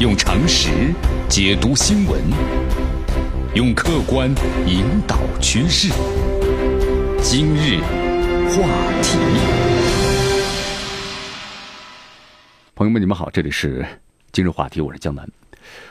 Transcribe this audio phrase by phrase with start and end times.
[0.00, 0.94] 用常识
[1.28, 2.22] 解读新闻，
[3.56, 4.32] 用客观
[4.64, 5.88] 引导趋势。
[7.20, 7.80] 今日
[8.48, 8.62] 话
[9.02, 9.18] 题，
[12.76, 13.84] 朋友们，你们好，这里是
[14.30, 15.28] 今日话题，我是江南。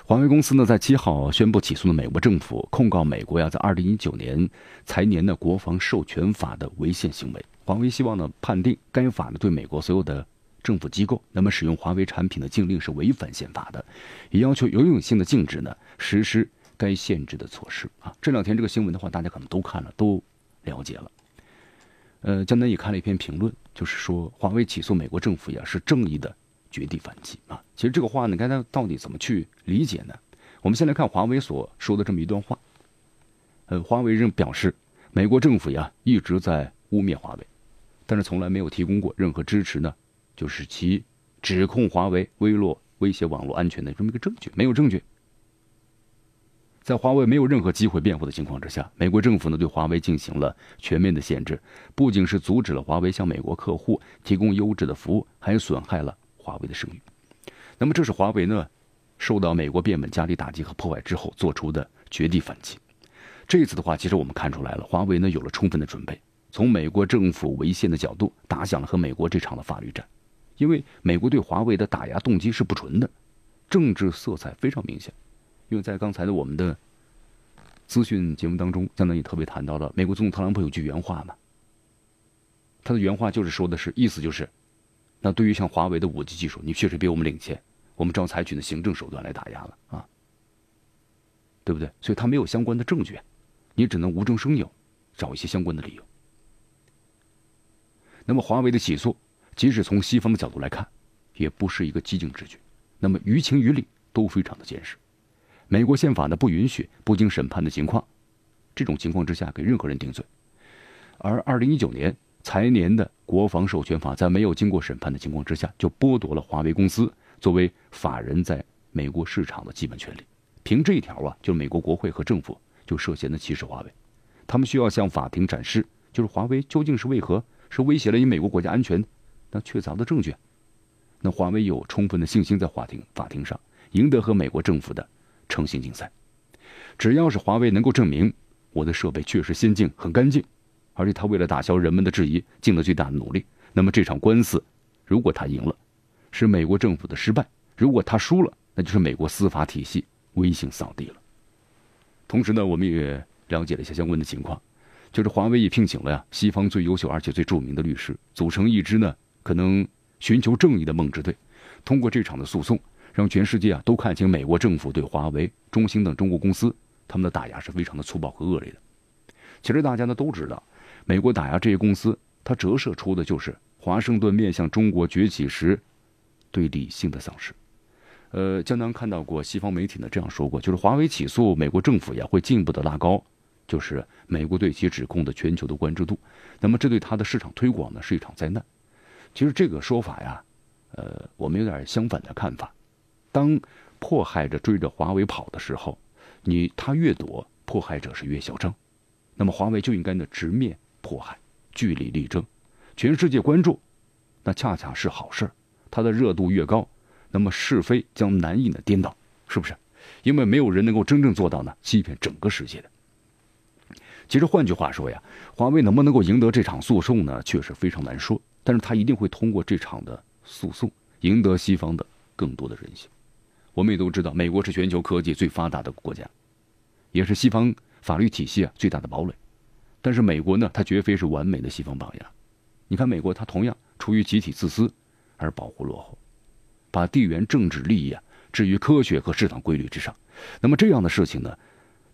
[0.05, 4.49] 华为公司呢，在七号宣布起诉了美国政府，控告美国呀，在二零一九年
[4.85, 7.45] 财年的国防授权法的违宪行为。
[7.65, 10.25] 华为希望呢，判定该法呢，对美国所有的。
[10.63, 13.84] 政府机构那么使用华为产品的禁令是违反宪法的，
[14.31, 18.13] 也要求有永性的禁止呢实施该限制的措施啊。
[18.21, 20.21] 这两天这个新闻的话，大家可能都看了，都
[20.63, 21.12] 了解了。
[22.21, 26.35] 呃，江南也看了一篇评论，就是说华为起诉美国政府呀是正义的
[26.70, 27.63] 绝地反击啊。
[27.76, 30.13] 其实这个话呢，该它到底怎么去理解呢？
[30.62, 32.57] 我们先来看华为所说的这么一段话。
[33.67, 34.73] 呃，华为人表示，
[35.12, 37.48] 美国政府呀一直在污蔑华为，
[38.05, 39.93] 但是从来没有提供过任何支持呢。
[40.38, 41.04] 就是其
[41.41, 45.04] 指控华为微弱威胁网络安全的这么一个证据，没有证据。
[46.82, 51.62] 在华为没有任何机会辩护的情况之下，美国政府呢对华为进行了全面的限制，
[51.94, 57.01] 不仅是阻止了华为向美国客户提供优质的服务，还损害了华为的声誉。
[57.77, 58.66] 那么，这是华为呢
[59.18, 62.77] 受到美国变本加厉打击和破坏之后做出的绝地反击。
[63.48, 66.18] 这次的话，其实我们看出来了，华为呢有了充分的准备，
[66.51, 70.07] 从美国政府违宪的角度打响了和美国这场的法律战。
[70.58, 73.09] 因为美国对华为的打压动机是不纯的，
[73.69, 75.13] 政治色彩非常明显。
[75.69, 76.78] 因为在刚才的我们的
[77.88, 81.35] 资讯节目当中，江南也特别谈到了美国总统特朗普有句原话嘛，
[82.84, 84.50] 他的原话就是说的是意思就是，
[85.19, 87.62] 那对于像华为的五 G 技术，你确实比我们领先，
[87.96, 90.08] 我们只要采取的行政手段来打压了啊，
[91.63, 91.91] 对不对？
[92.02, 93.19] 所以他没有相关的证据，
[93.75, 94.72] 你只能无中生有，
[95.13, 96.03] 找一些相关的理由。
[98.25, 99.16] 那么华为的起诉。
[99.58, 100.88] 即使从西方的角度来看，
[101.34, 102.58] 也不是一个激进之举。
[103.00, 104.96] 那么于情于理都非常的坚实。
[105.68, 108.02] 美国宪法呢不允许不经审判的情况，
[108.75, 110.23] 这种情况之下给任何人定罪。
[111.17, 120.22] 而二零一九年财年的国防授权法在没有经过审判的情况之下，就剥夺了华为公司作为法人在美国市场的基本权利。
[120.62, 123.91] 凭这一条啊，就美国国会和政府就涉嫌的歧视华为，
[124.46, 129.03] 他们需要向法庭展示，就是华为究竟是为何是威胁了你美国国家安全。
[129.62, 130.35] 确凿的证据，
[131.22, 133.59] 那华为有充分的信心在法庭法庭上
[133.91, 135.07] 赢得和美国政府的
[135.50, 136.09] 诚信竞赛。
[136.97, 138.34] 只要是华为能够证明
[138.72, 140.44] 我的设备确实先进、很干净，
[140.94, 144.63] 而且他为了打消人们的质疑，尽了最大的努力，那么这场官司，
[145.06, 145.75] 如果他赢了，
[146.31, 147.44] 是美国政府的失败；
[147.75, 150.03] 如果他输了，那就是美国司法体系
[150.34, 151.16] 威信扫地了。
[152.28, 154.59] 同时呢，我们也了解了一下相关的情况，
[155.12, 159.16] 就是华为也聘请了呀西方最优秀而且最著名的律师，组成一支呢。
[159.47, 159.88] 可能
[160.19, 161.34] 寻求正义的梦之队，
[161.85, 162.78] 通过这场的诉讼，
[163.13, 166.75] 让全世界啊都看清美国政府对华为、中兴等中国公司
[167.08, 168.78] 他们的打压是非常的粗暴和恶劣的。
[169.62, 170.62] 其实大家呢都知道，
[171.06, 175.79] 美国打压这些公司，它折射出的就是华盛顿面向中国崛起时
[176.52, 177.53] 对理性的丧失。
[178.31, 183.24] 呃，江南看到过西方媒体呢这样说过，就是华为起诉美国政府呀，会进一步的拉高，
[183.66, 186.19] 就是美国对其指控的全球的关注度。
[186.59, 188.62] 那么这对它的市场推广呢是一场灾难。
[189.37, 190.41] 其实这个说法呀，
[190.93, 192.73] 呃，我们有点相反的看法。
[193.31, 193.61] 当
[193.99, 195.95] 迫害者追着华为跑的时候，
[196.41, 198.73] 你他越躲，迫害者是越嚣张。
[199.35, 201.37] 那么华为就应该呢直面迫害，
[201.71, 202.43] 据理力争，
[202.95, 203.79] 全世界关注，
[204.43, 205.47] 那恰恰是好事
[205.91, 206.89] 它的热度越高，
[207.29, 209.15] 那么是非将难以呢颠倒，
[209.47, 209.77] 是不是？
[210.23, 212.89] 因为没有人能够真正做到呢欺骗整个世界的。
[214.27, 215.21] 其实换句话说呀，
[215.55, 217.39] 华为能不能够赢得这场诉讼呢？
[217.43, 218.41] 确实非常难说。
[218.67, 220.91] 但是他一定会通过这场的诉讼
[221.22, 222.05] 赢得西方的
[222.35, 223.07] 更多的人心。
[223.73, 226.29] 我们也都知道，美国是全球科技最发达的国家，
[227.13, 229.33] 也是西方法律体系啊最大的堡垒。
[230.01, 232.29] 但是美国呢，它绝非是完美的西方榜样。
[232.89, 234.94] 你看，美国它同样出于集体自私
[235.38, 236.17] 而保护落后，
[236.91, 238.22] 把地缘政治利益啊
[238.52, 240.14] 置于科学和市场规律之上。
[240.59, 241.58] 那么这样的事情呢，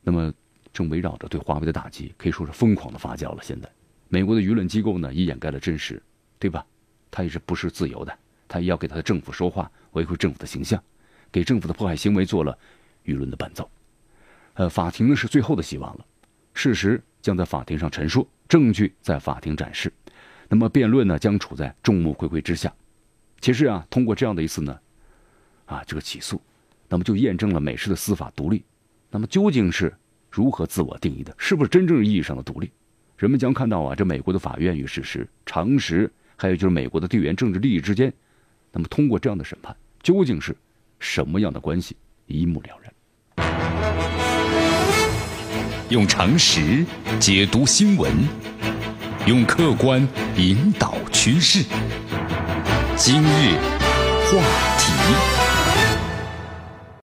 [0.03, 0.31] 那么
[0.71, 3.39] 正围绕着对华为的打击，可以说是疯狂的发酵了。
[3.41, 3.67] 现在，
[4.07, 6.00] 美国的舆论机构呢，也掩盖了真实。
[6.43, 6.65] 对吧？
[7.09, 8.13] 他也是不是自由的？
[8.49, 10.83] 他也要给他的政府说话，维护政府的形象，
[11.31, 12.57] 给政府的迫害行为做了
[13.05, 13.71] 舆论的伴奏。
[14.55, 16.05] 呃，法庭呢是最后的希望了，
[16.53, 19.89] 事实将在法庭上陈述，证据在法庭展示，
[20.49, 22.73] 那么辩论呢将处在众目睽睽之下。
[23.39, 24.77] 其实啊，通过这样的一次呢，
[25.65, 26.41] 啊这个起诉，
[26.89, 28.65] 那么就验证了美式的司法独立。
[29.09, 29.95] 那么究竟是
[30.29, 31.33] 如何自我定义的？
[31.37, 32.69] 是不是真正意义上的独立？
[33.15, 36.11] 人们将看到啊，这美国的法院与事实、常识。
[36.35, 38.12] 还有就是美国的地缘政治利益之间，
[38.71, 40.56] 那么通过这样的审判，究竟是
[41.00, 41.95] 什么样的关系，
[42.27, 42.94] 一目了然。
[45.89, 46.85] 用常识
[47.19, 48.12] 解读新闻，
[49.27, 50.07] 用客观
[50.38, 51.63] 引导趋势。
[52.95, 53.57] 今日
[54.25, 54.41] 话
[54.77, 55.42] 题。